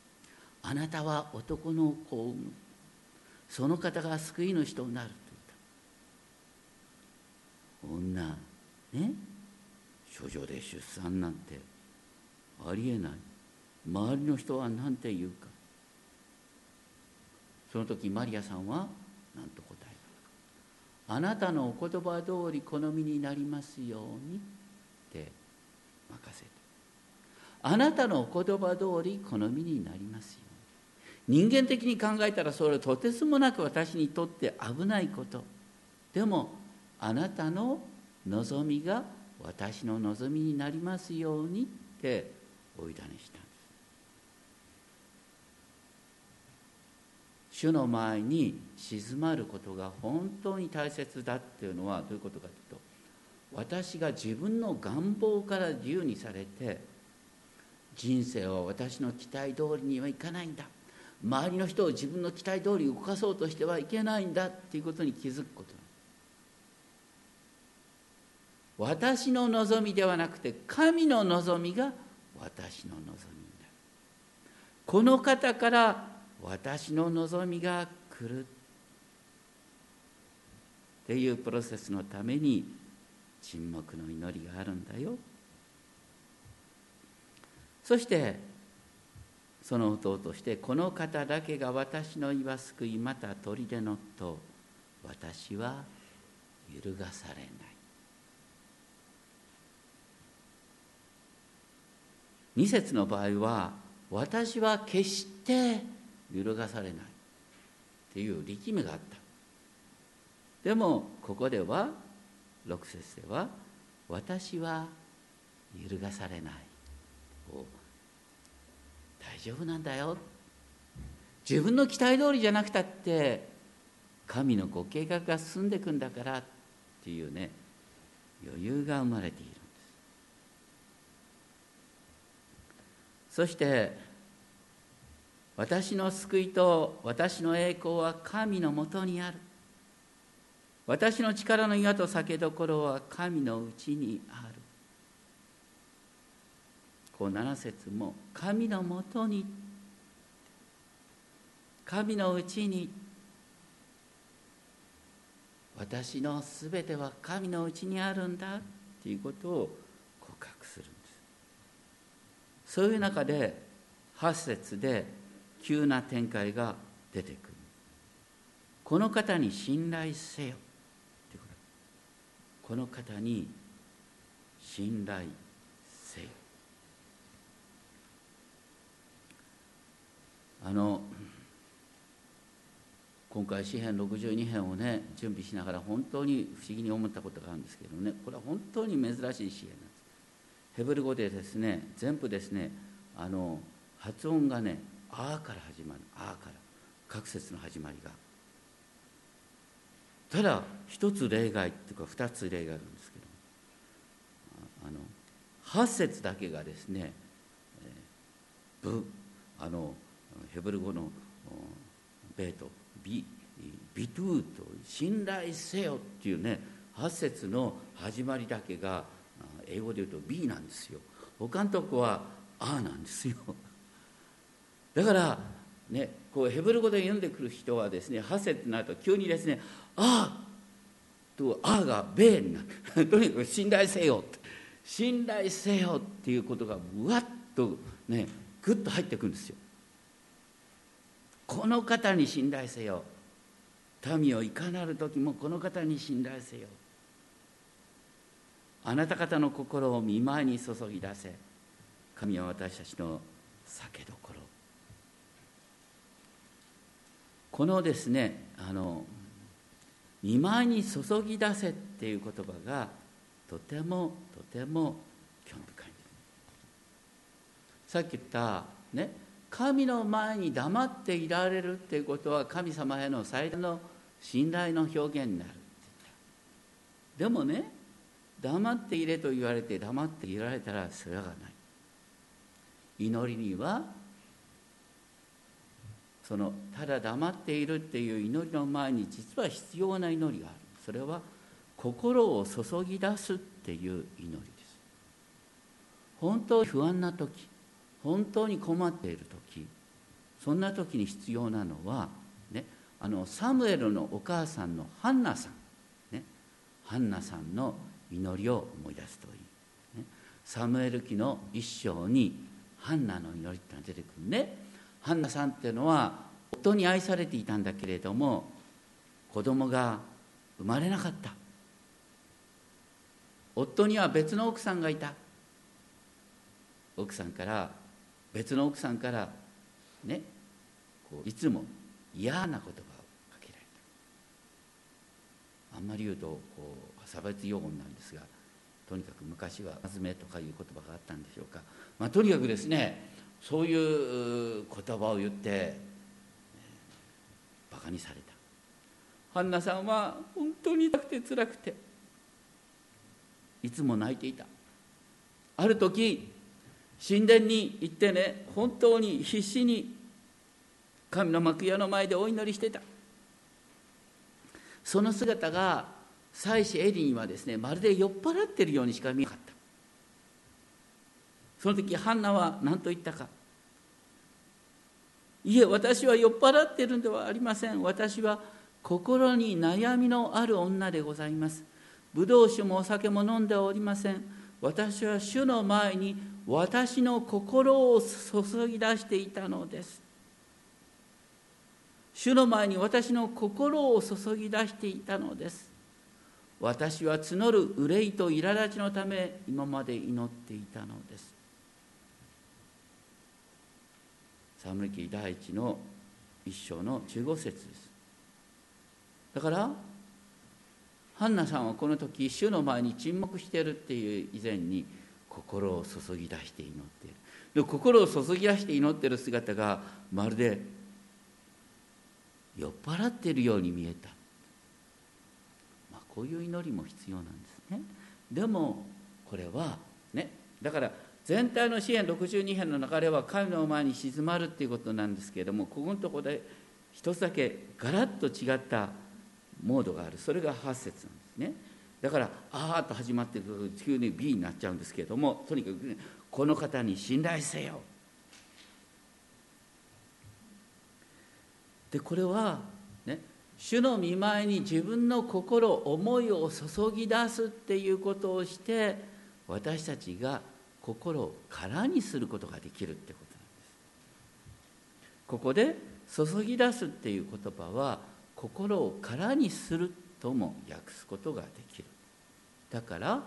[0.64, 2.52] 「あなたは男の子を産む。
[3.50, 5.16] その方が救い主となる」と
[7.82, 8.22] 言った。
[8.22, 8.38] 女
[8.94, 9.31] ね
[10.12, 11.58] 少女で出産なんて
[12.64, 13.12] ありえない。
[13.90, 15.46] 周りの人は何て言うか。
[17.72, 18.86] その時マリアさんは
[19.34, 19.86] 何と答え
[21.08, 21.14] た。
[21.14, 24.40] あなたのお言葉通り好みになりますようにっ
[25.12, 25.32] て
[26.10, 26.50] 任せて
[27.62, 30.40] あなたのお言葉通り好みになりますよ
[31.28, 31.48] うに。
[31.48, 35.42] 人間的に考えたらそれはとてつもなく私にとって危ないこと。
[36.12, 36.50] でも
[37.00, 37.80] あなたの
[38.26, 39.04] 望みが
[39.44, 42.30] 私の望みになりますようにって
[42.78, 43.30] お委ねしたんです
[47.52, 52.80] 主の前に静まることが本当に大切だっていうのはどういうことかというと
[53.54, 56.80] 私が自分の願望から自由にされて
[57.94, 60.64] 人生は私の期待通りにはいかないんだ。
[61.24, 65.81] 周りの人を自分の期待通り動かそうとしてはいけないんだっていうことに気づくこと。
[68.82, 71.92] 私の望みではなくて神の望みが
[72.36, 73.70] 私の望みになる。
[74.84, 76.08] この方から
[76.42, 78.40] 私の望みが来る。
[78.40, 78.44] っ
[81.06, 82.64] ていうプロセスのために
[83.40, 85.14] 沈黙の祈りがあるんだよ。
[87.84, 88.36] そして
[89.62, 94.38] その音としてこの方だけが私の言わ救いまた砦のと
[95.04, 95.84] 私は
[96.74, 97.71] 揺るがされない。
[102.56, 103.72] 二節の場合は
[104.10, 105.82] 私は決して
[106.34, 106.92] 揺るがされない。
[106.96, 109.16] っていう力みがあった
[110.62, 111.88] でもここでは
[112.68, 113.48] 6節では
[114.08, 114.86] 私は
[115.82, 116.52] 揺るがされない。
[119.18, 120.16] 大丈夫なんだよ。
[121.48, 123.48] 自分の期待通りじゃなくたって
[124.26, 126.42] 神のご計画が進んでいくんだからっ
[127.04, 127.50] ていうね
[128.46, 129.62] 余裕が生まれているんです
[133.32, 133.96] そして
[135.56, 139.38] 私の救いと私の栄光は神のもとにある。
[140.86, 144.60] 私の力の岩と酒どころは神のうちにある。
[147.16, 149.46] こう7節も神のもとに。
[151.86, 152.90] 神のうちに。
[155.78, 158.60] 私のすべては神のうちにあるんだっ
[159.02, 159.70] ていうことを
[160.20, 160.84] 告白する。
[162.72, 163.54] そういう中で
[164.16, 165.04] 8節で
[165.62, 166.74] 急な展開が
[167.12, 167.54] 出てくる。
[168.82, 170.54] この方に信頼せよ。
[172.62, 173.46] この方に
[174.58, 175.26] 信頼
[175.86, 176.28] せよ。
[180.64, 181.02] あの
[183.28, 188.14] 今回詩編62編をね準備しながら本当に不思議に思ったことがあるんですけどね。
[188.24, 189.81] これは本当に珍しい詩編
[190.76, 192.70] ヘブル語でですね全部ですね
[193.16, 193.58] あの
[193.98, 194.78] 発音がね
[195.10, 196.52] 「あ」から始まる「あ」から
[197.08, 198.10] 各節の始まりが。
[200.30, 203.26] ただ一つ例外っていうか二つ例があるんですけど
[204.88, 204.98] あの
[205.66, 207.12] 8節だけがですね
[208.80, 209.04] 「ブ」
[209.60, 209.94] あの
[210.54, 211.12] ヘブル語の
[212.34, 212.70] 「ベート」
[213.04, 213.26] 「ビ」
[213.94, 216.60] 「ビトゥ」と「信頼せよ」っていうね
[216.96, 219.04] 8節の始まりだけが
[219.66, 221.00] 英語で言うと「B」なんですよ。
[221.38, 222.22] 他のとこは
[222.58, 223.36] 「あ」なんですよ。
[224.94, 225.38] だから
[225.90, 229.60] ねこうヘブル語で読んでくる人はですね8節になると急にですね
[229.96, 230.46] 「あ」
[231.36, 232.60] と「あ」が「べ」にな
[232.96, 233.06] る。
[233.08, 234.24] とにかく信頼せよ
[234.84, 238.26] 信頼せよっていうことがぶわっとね
[238.62, 239.56] ぐっと入ってくるんですよ。
[241.46, 243.04] この方に信頼せよ。
[244.18, 246.66] 民をいかなる時もこの方に信頼せよ。
[248.84, 251.32] あなた方の心を見舞いに注ぎ出せ。
[252.14, 253.20] 神は私たちの
[253.64, 254.40] 酒どころ。
[257.50, 259.04] このですねあの
[260.22, 262.88] 見舞いに注ぎ出せっていう言葉が
[263.48, 264.96] とてもとても
[265.44, 265.86] 興味深い
[267.86, 268.64] さっき言った
[268.94, 269.10] ね
[269.50, 273.80] 神の前に黙っていられるっていうことは神様への最大の
[274.20, 275.50] 信頼の表現になる
[277.18, 277.70] でもね
[278.42, 281.34] 黙っていれと言われて黙っていられたらそれがない。
[282.98, 283.82] 祈りには
[286.22, 290.56] そのただ黙っているっていう祈りの前に実は必要な祈りがある。
[290.84, 291.20] それは
[291.76, 294.78] 心を注ぎ出すっていう祈りです。
[296.20, 297.48] 本当に不安な時
[298.02, 299.18] 本当に困っている
[299.50, 299.66] 時
[300.42, 302.08] そんな時に必要なのは、
[302.50, 302.64] ね、
[303.00, 305.52] あのサムエルのお母さんのハンナさん、
[306.14, 306.22] ね、
[306.84, 307.74] ハンナさんの
[308.12, 310.04] 祈りを思い出すといい、ね、
[310.44, 312.34] サムエル記の一章に
[312.78, 314.54] ハンナの祈りってのが出てくるね。
[315.00, 316.12] ハンナさんっていうのは
[316.52, 318.44] 夫に愛されていたんだけれども
[319.32, 319.98] 子供が
[320.58, 321.32] 生まれなかった。
[323.54, 325.14] 夫には別の奥さんがいた。
[326.96, 327.70] 奥さんから
[328.32, 329.28] 別の奥さんから
[330.04, 330.20] ね
[331.10, 331.64] こういつも
[332.14, 332.74] 嫌な言葉をか
[333.40, 333.64] けられ
[335.72, 335.78] た。
[335.78, 338.22] あんまり言うとこう差別用語なんですが
[338.88, 341.60] とにかく昔は「ずめ」とかいう言葉があったんでしょうか、
[341.98, 343.10] まあ、とにかくですね
[343.42, 348.32] そういう言葉を言って、えー、バカにされた。
[349.34, 351.74] ハンナさんは本当に痛くて辛くて
[353.62, 354.46] いつも泣いていた。
[355.56, 356.30] ある時
[357.06, 359.94] 神殿に行ってね本当に必死に
[361.10, 362.80] 神の幕屋の前でお祈りしてた。
[364.84, 365.91] その姿が
[366.32, 369.52] 妻子エリにはですねまるで酔っ払ってるようにしか見えなかった。
[371.58, 373.28] その時ハンナは何と言ったか。
[375.44, 377.82] いえ私は酔っ払ってるんではありません。
[377.82, 378.40] 私は
[378.82, 381.64] 心に悩みのある女でございます。
[382.12, 384.22] ブドウ酒もお酒も飲んでおりません。
[384.60, 386.16] 私は主の前に
[386.46, 390.00] 私の心を注ぎ出していたのです。
[392.14, 395.71] 主の前に私の心を注ぎ出していたのです。
[396.62, 401.34] 私は募る憂いと苛立ちのため今まで祈っていたのです。
[404.58, 405.76] サムリキ第一の
[406.46, 407.90] 一章の15節です。
[409.34, 409.70] だから
[411.16, 414.84] ハンナさんはこの時主の前に沈黙しているっていう以前に
[415.28, 417.16] 心を注ぎ出して祈っている。
[417.54, 419.82] で心を注ぎ出して祈っている姿が
[420.12, 420.60] まるで
[422.56, 424.10] 酔っ払っているように見えた、
[426.14, 427.80] こういう祈りも必要なんですね。
[428.30, 428.84] でも
[429.28, 429.78] これは
[430.12, 430.90] ねだから
[431.24, 436.42] 全体の支援62編の流れは神の前に静まるっていうことなんですけれどもここのところで
[436.92, 438.90] 一つだけガラッと違った
[439.64, 440.18] モードがある。
[440.18, 441.52] それが8節なんですね。
[442.02, 443.40] だからあーっと始まって
[443.84, 445.96] 急に B になっちゃうんですけれどもとにかく、ね、
[446.30, 447.80] この方に信頼せよ。
[451.92, 452.60] でこれは
[453.64, 458.96] 主の見舞いに自分の心思いを注ぎ出すっていうことをして
[459.46, 460.40] 私たちが
[460.80, 463.70] 心を空にすることができるってことなんです。
[465.28, 465.76] ここで
[466.12, 468.00] 注ぎ出すっていう言葉は
[468.34, 471.84] 心を空にするとも訳すことができる。
[472.68, 473.22] だから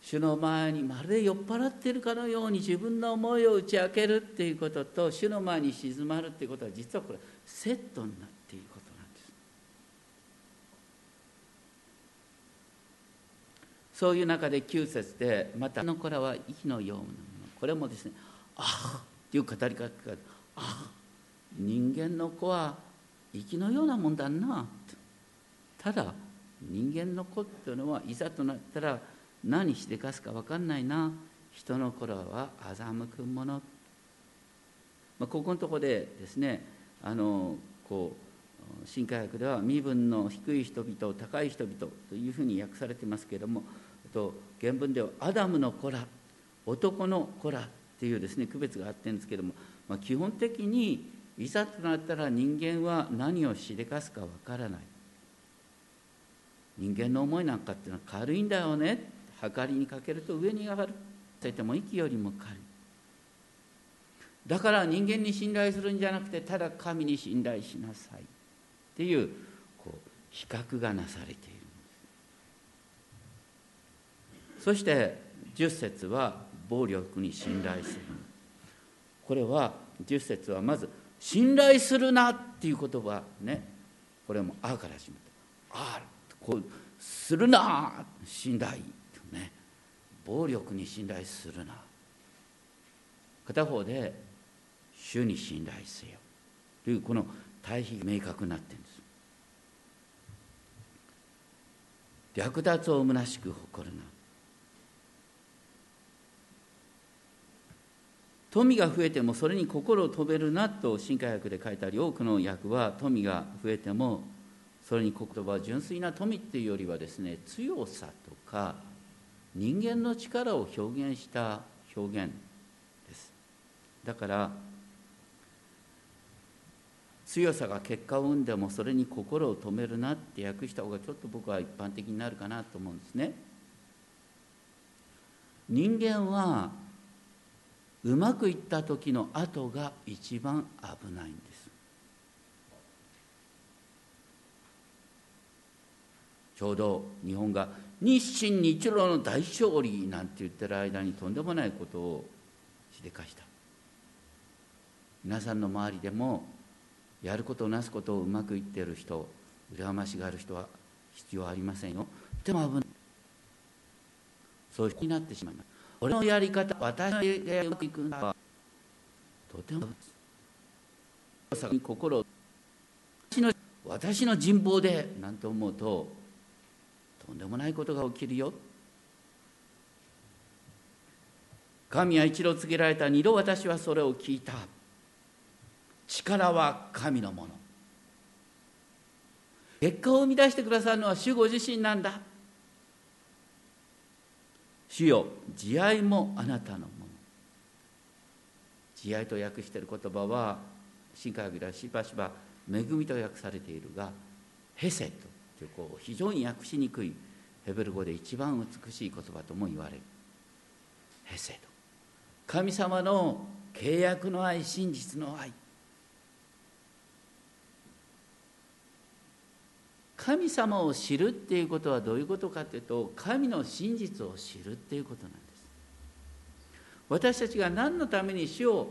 [0.00, 9.20] 主の前にまるで酔っ払ってるかのように自分の思いを打ち明けるっていうことと主の前に静まるっていうことは実はこれセットになっていることなんで
[13.89, 17.12] すそういう中で9節でまた「の子らは息のようなもの」
[17.60, 18.12] これもですね
[18.56, 18.96] 「ああ」
[19.28, 19.90] っていう語り方が
[20.56, 20.90] 「ああ
[21.58, 22.78] 人間の子は
[23.34, 24.66] 息のようなもんだな」
[25.76, 26.14] ただ
[26.62, 28.98] 人間の子っていうのはいざとなったら
[29.44, 31.12] 何してかすか分かんないな。
[31.52, 33.60] 人の頃は欺くもの、
[35.18, 36.64] まあ、ここのとこでですね
[37.02, 41.76] あのこう新科学では身分の低い人々高い人々
[42.08, 43.62] というふうに訳されてますけれども
[44.12, 46.04] と原文ではアダムの子ら
[46.66, 47.62] 男の子らっ
[47.98, 49.54] ていうですね区別があってるんですけども、
[49.88, 54.80] まあ、基本的にいざとなったら人間は何をしでかすかわからない。
[56.76, 59.04] 人間の思いなんかっていうのは軽いんだよね。
[59.40, 60.92] 計りにかけると上に上がる。
[61.40, 62.58] といっても息よりも軽い。
[64.46, 68.24] だから人間に信頼するんじゃなくてただ神に信頼しなさいっ
[68.96, 69.28] ていう
[69.78, 69.98] こう
[70.30, 71.59] 比較がなされている。
[74.60, 75.18] そして
[75.56, 76.36] 10節は
[76.68, 78.00] 暴力に信頼する。
[79.26, 79.72] これは
[80.04, 80.88] 10節はまず
[81.18, 83.66] 信頼するなっていう言葉ね。
[84.26, 85.20] これも「あ」から始まっ
[85.72, 86.02] た「あ」
[86.40, 86.64] こう
[86.98, 88.78] するな信頼
[89.32, 89.50] ね。
[90.24, 91.74] 暴力に信頼するな。
[93.46, 94.14] 片方で
[94.96, 96.18] 主に信頼せよ。
[96.84, 97.26] というこの
[97.62, 99.00] 対比明確になってるんです。
[102.34, 104.02] 略奪を虚しく誇るな。
[108.50, 114.22] 富が増えてもそれに心を止めるなと新海訳で書いてあり多くの訳は富が増えても
[114.88, 118.74] それに言葉は純粋な富っていうよりはですね強さとか
[119.54, 121.60] 人間の力を表現した
[121.96, 122.32] 表現
[123.08, 123.32] です。
[124.04, 124.50] だから
[127.26, 133.32] 強さが結果を生んでもそれに心を止めるなって訳した方がちょっと僕は一般的になるかなと思うんですね。
[135.68, 136.72] 人間は
[138.04, 141.70] うまくいった時の後が一番危ないんです。
[146.56, 147.68] ちょうど日本が
[148.00, 152.24] 日清日露の大勝利なんて言ってる間にとんでもないことを
[152.92, 153.42] しでかした。
[155.24, 156.44] 皆さんの周りでも
[157.22, 159.26] やることなすことをうまくいってる人
[159.74, 160.66] 羨ましがる人は
[161.14, 162.06] 必要ありませんよ。
[162.44, 162.84] でも危ない。
[164.72, 165.69] そういう人になってしまいます。
[166.00, 168.34] 俺のやり方私のやり方うまくいくんだ
[169.52, 169.88] とても
[171.82, 172.24] 心
[173.30, 173.52] 私の
[173.84, 176.08] 私の人望でなんて思うと
[177.26, 178.52] とんでもないことが起きるよ。
[181.88, 183.08] 神は一度告げられた。
[183.08, 184.52] 二度私はそれを聞いた。
[186.06, 187.48] 力は神のもの。
[189.80, 192.20] 結果を生み出してくださるのは主ご自身なんだ。
[194.90, 195.26] 主よ
[195.56, 196.90] 慈愛もあなたのもの。
[198.96, 200.58] 慈愛と訳している言葉は
[201.14, 202.32] 新科学ではしばしば
[202.68, 204.10] 恵みと訳されているが
[204.74, 205.10] ヘセト
[205.58, 207.14] というこう非常に訳しにくい
[207.64, 210.00] ヘベル語で一番美しい言葉とも言われる。
[211.24, 211.60] ヘセト
[212.48, 215.52] 神様の契約の愛真実の愛。
[220.22, 225.40] 神様を知るっていうことはどういうことかというと神の真実を知るっていうことなんです。
[227.08, 228.88] 私たちが何のために主を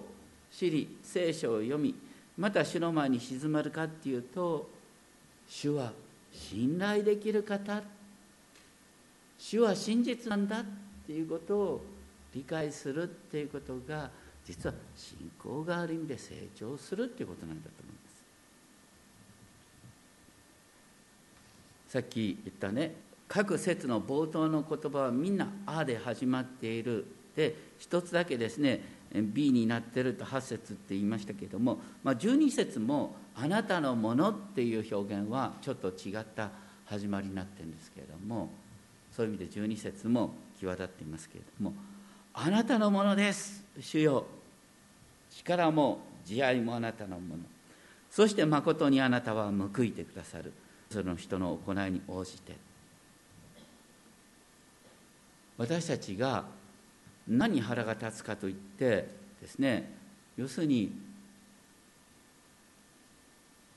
[0.52, 1.94] 知り聖書を読み
[2.36, 4.68] また主の前に静まるかっていうと
[5.48, 5.94] 主は
[6.34, 7.84] 信頼できる方
[9.38, 10.66] 主は真実なんだっ
[11.06, 11.86] ていうことを
[12.34, 14.10] 理解するっていうことが
[14.46, 18.10] 実は信仰がある意味で成長するっていうことなんだと思います
[21.90, 22.96] さっき言ったね
[23.28, 27.06] 各節の冒頭の言葉はみんな「あ」で始まっている。
[27.36, 28.82] で一つだけですね
[29.14, 36.52] B になってると8節って言いましたけども、まあ、12節も「あなたのもの」っていう表現はちょっと違った
[36.86, 38.50] 始まりになってるんですけれども
[39.12, 41.74] そういう意味で12節も際立っていますけれども
[42.34, 44.28] 「あなたのものです主よ。
[45.32, 47.44] 力も慈愛もあなたのもの。
[48.12, 50.52] そしてまことにあなたは報いてくださる」
[50.90, 52.56] その人の行いに応じて。
[55.58, 56.46] 私たちが
[57.28, 59.08] 何に腹が立つかといって
[59.42, 59.92] ですね
[60.38, 60.90] 要するに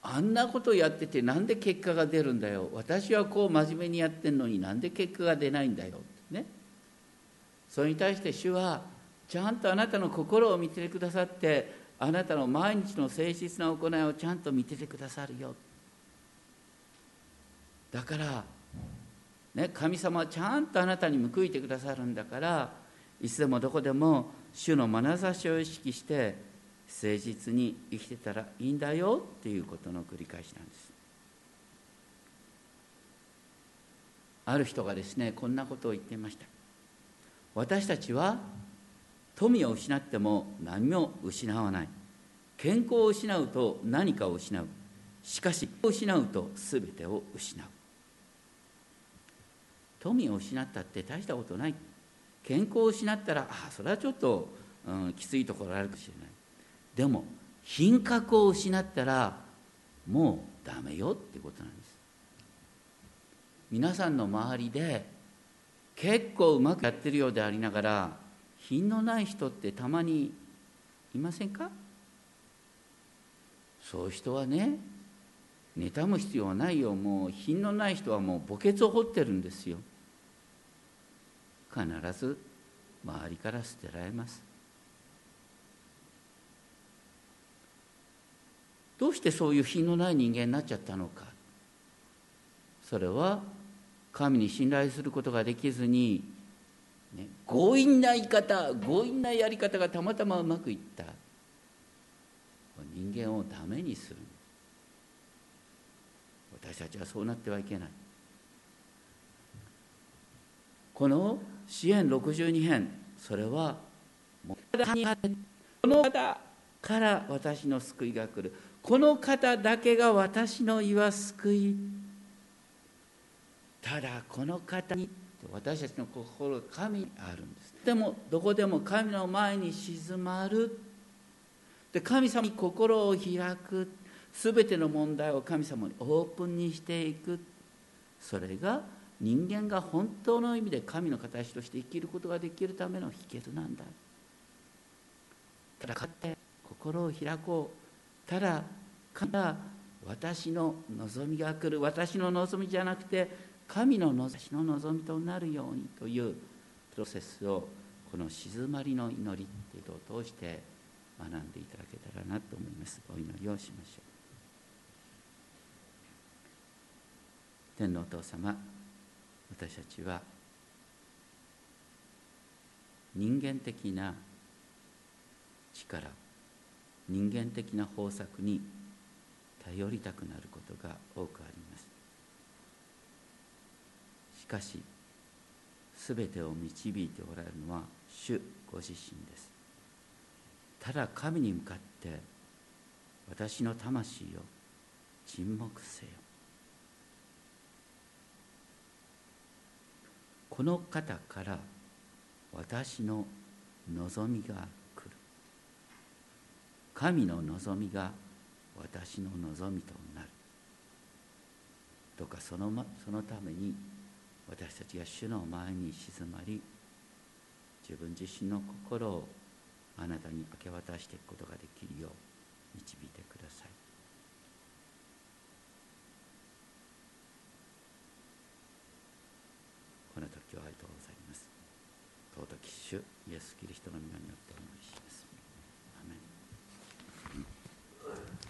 [0.01, 2.69] あんなことやっててなんで結果が出るんだよ。
[2.73, 5.91] 私はこう真面目にやってんのになんで結果が出ないんだよ。
[5.91, 6.45] ってね。
[7.69, 8.83] それに対して主は
[9.29, 15.55] ちゃんとあなたの心を見てくださってあなたの毎日の誠実な行いをちゃんと見ててくださるよ。
[17.93, 18.45] だから、
[19.55, 22.71] ね、神様はちゃんとあなたに報いてくださるんだから
[23.21, 26.35] いつでもどこでも主の眼差しを意識して
[26.89, 30.93] 誠実に生きてたらいいんだよっていうことの繰り返しなんです。
[34.45, 36.45] ある人がですねこんなことを言っていました。
[37.55, 38.39] 私たちは
[39.37, 41.89] 富を失っても何も失わない。
[42.57, 44.67] 健康を失うと何かを失う。
[45.23, 47.67] しかし失うと全てを失う。
[50.03, 51.75] 富を失ったって大したことない。
[52.43, 54.49] 健康を失ったらあそれはちょっと、
[54.87, 56.31] うん、きついところあるかもしれない。
[56.97, 57.25] でも
[57.63, 59.37] 品格を失ったら
[60.11, 61.93] もうダメよってことなんです。
[63.71, 65.07] 皆さんの周りで
[65.95, 68.17] 結構うまくやってるようでありながら
[68.59, 70.33] 品のない人ってたまに
[71.15, 71.71] いませんか？
[73.83, 74.79] そういう人はね
[75.79, 76.95] 妬む必要はないよ。
[76.95, 79.79] もう品のない人はもう墓穴を掘ってるんですよ。
[81.75, 82.37] 必ず
[83.05, 84.43] 周りから捨てられます。
[88.99, 91.25] どうしてそういう品のない人間になっちゃったのか。
[92.83, 93.43] それは
[94.13, 96.23] 神に信頼することができずに、
[97.15, 101.05] ね、強引な言い方強引なやり方がたまたまうまくいった。
[102.95, 104.17] 人間をダメにする。
[106.63, 107.89] 私たちはそうなってはいけない。
[110.95, 111.39] この
[111.73, 113.77] 支援62編それは
[114.47, 114.59] こ
[115.85, 116.39] の方
[116.83, 118.53] から私の救いが来る。
[118.83, 121.77] この方だけが私の言わ救い。
[123.81, 125.09] ただこの方に
[125.51, 127.75] 私たちの心が神にあるんです。
[127.87, 130.79] でもどこでも神の前に静まる。
[131.91, 133.91] で神様に心を開く。
[134.35, 137.41] 全ての問題を神様にオープンにしていく。
[138.21, 138.83] それが
[139.23, 143.85] 人間が本当の意味で神の形として生きることができるための秘訣なんだ。
[145.79, 146.37] ただ勝って
[146.69, 148.29] 心を開こう。
[148.29, 148.65] ただ
[149.15, 149.57] から
[150.05, 151.81] 私の望みが来る。
[151.81, 153.31] 私の望みじゃなくて
[153.69, 156.35] 神の私の望みとなるようにという
[156.93, 157.69] プロセスを
[158.11, 160.61] この静まりの祈りっていうのを通して
[161.21, 163.01] 学んでいただけたらなと思います。
[163.15, 164.03] お祈りをしましょう。
[167.79, 168.72] 天皇お父様
[169.57, 170.21] 私たちは
[173.15, 174.15] 人間的な
[175.75, 176.09] 力
[177.09, 178.61] 人間的な方策に
[179.65, 181.87] 頼りたくなることが多くあります。
[184.41, 184.81] しかし
[185.97, 188.41] 全てを導いておられるのは主
[188.71, 188.97] ご自身
[189.31, 189.51] です。
[190.81, 192.19] ただ神に向かって
[193.29, 194.41] 私の魂を
[195.27, 196.13] 沈黙せよ。
[200.63, 201.59] この方から
[202.53, 203.27] 私の
[203.93, 204.55] 望みが
[204.95, 205.11] 来る。
[206.95, 208.13] 神の望みが
[208.81, 210.29] 私の望みとなる。
[212.17, 213.75] どうかそのまそのために
[214.49, 216.63] 私たちが主の前に静まり
[217.83, 219.29] 自分自身の心を
[219.99, 222.13] あなたに明け渡していくことができるよう
[222.77, 223.83] 導いてください
[230.15, 231.49] この時はありがとうございます
[232.37, 233.03] 尊き主
[233.33, 234.32] イエス・キリストの皆に。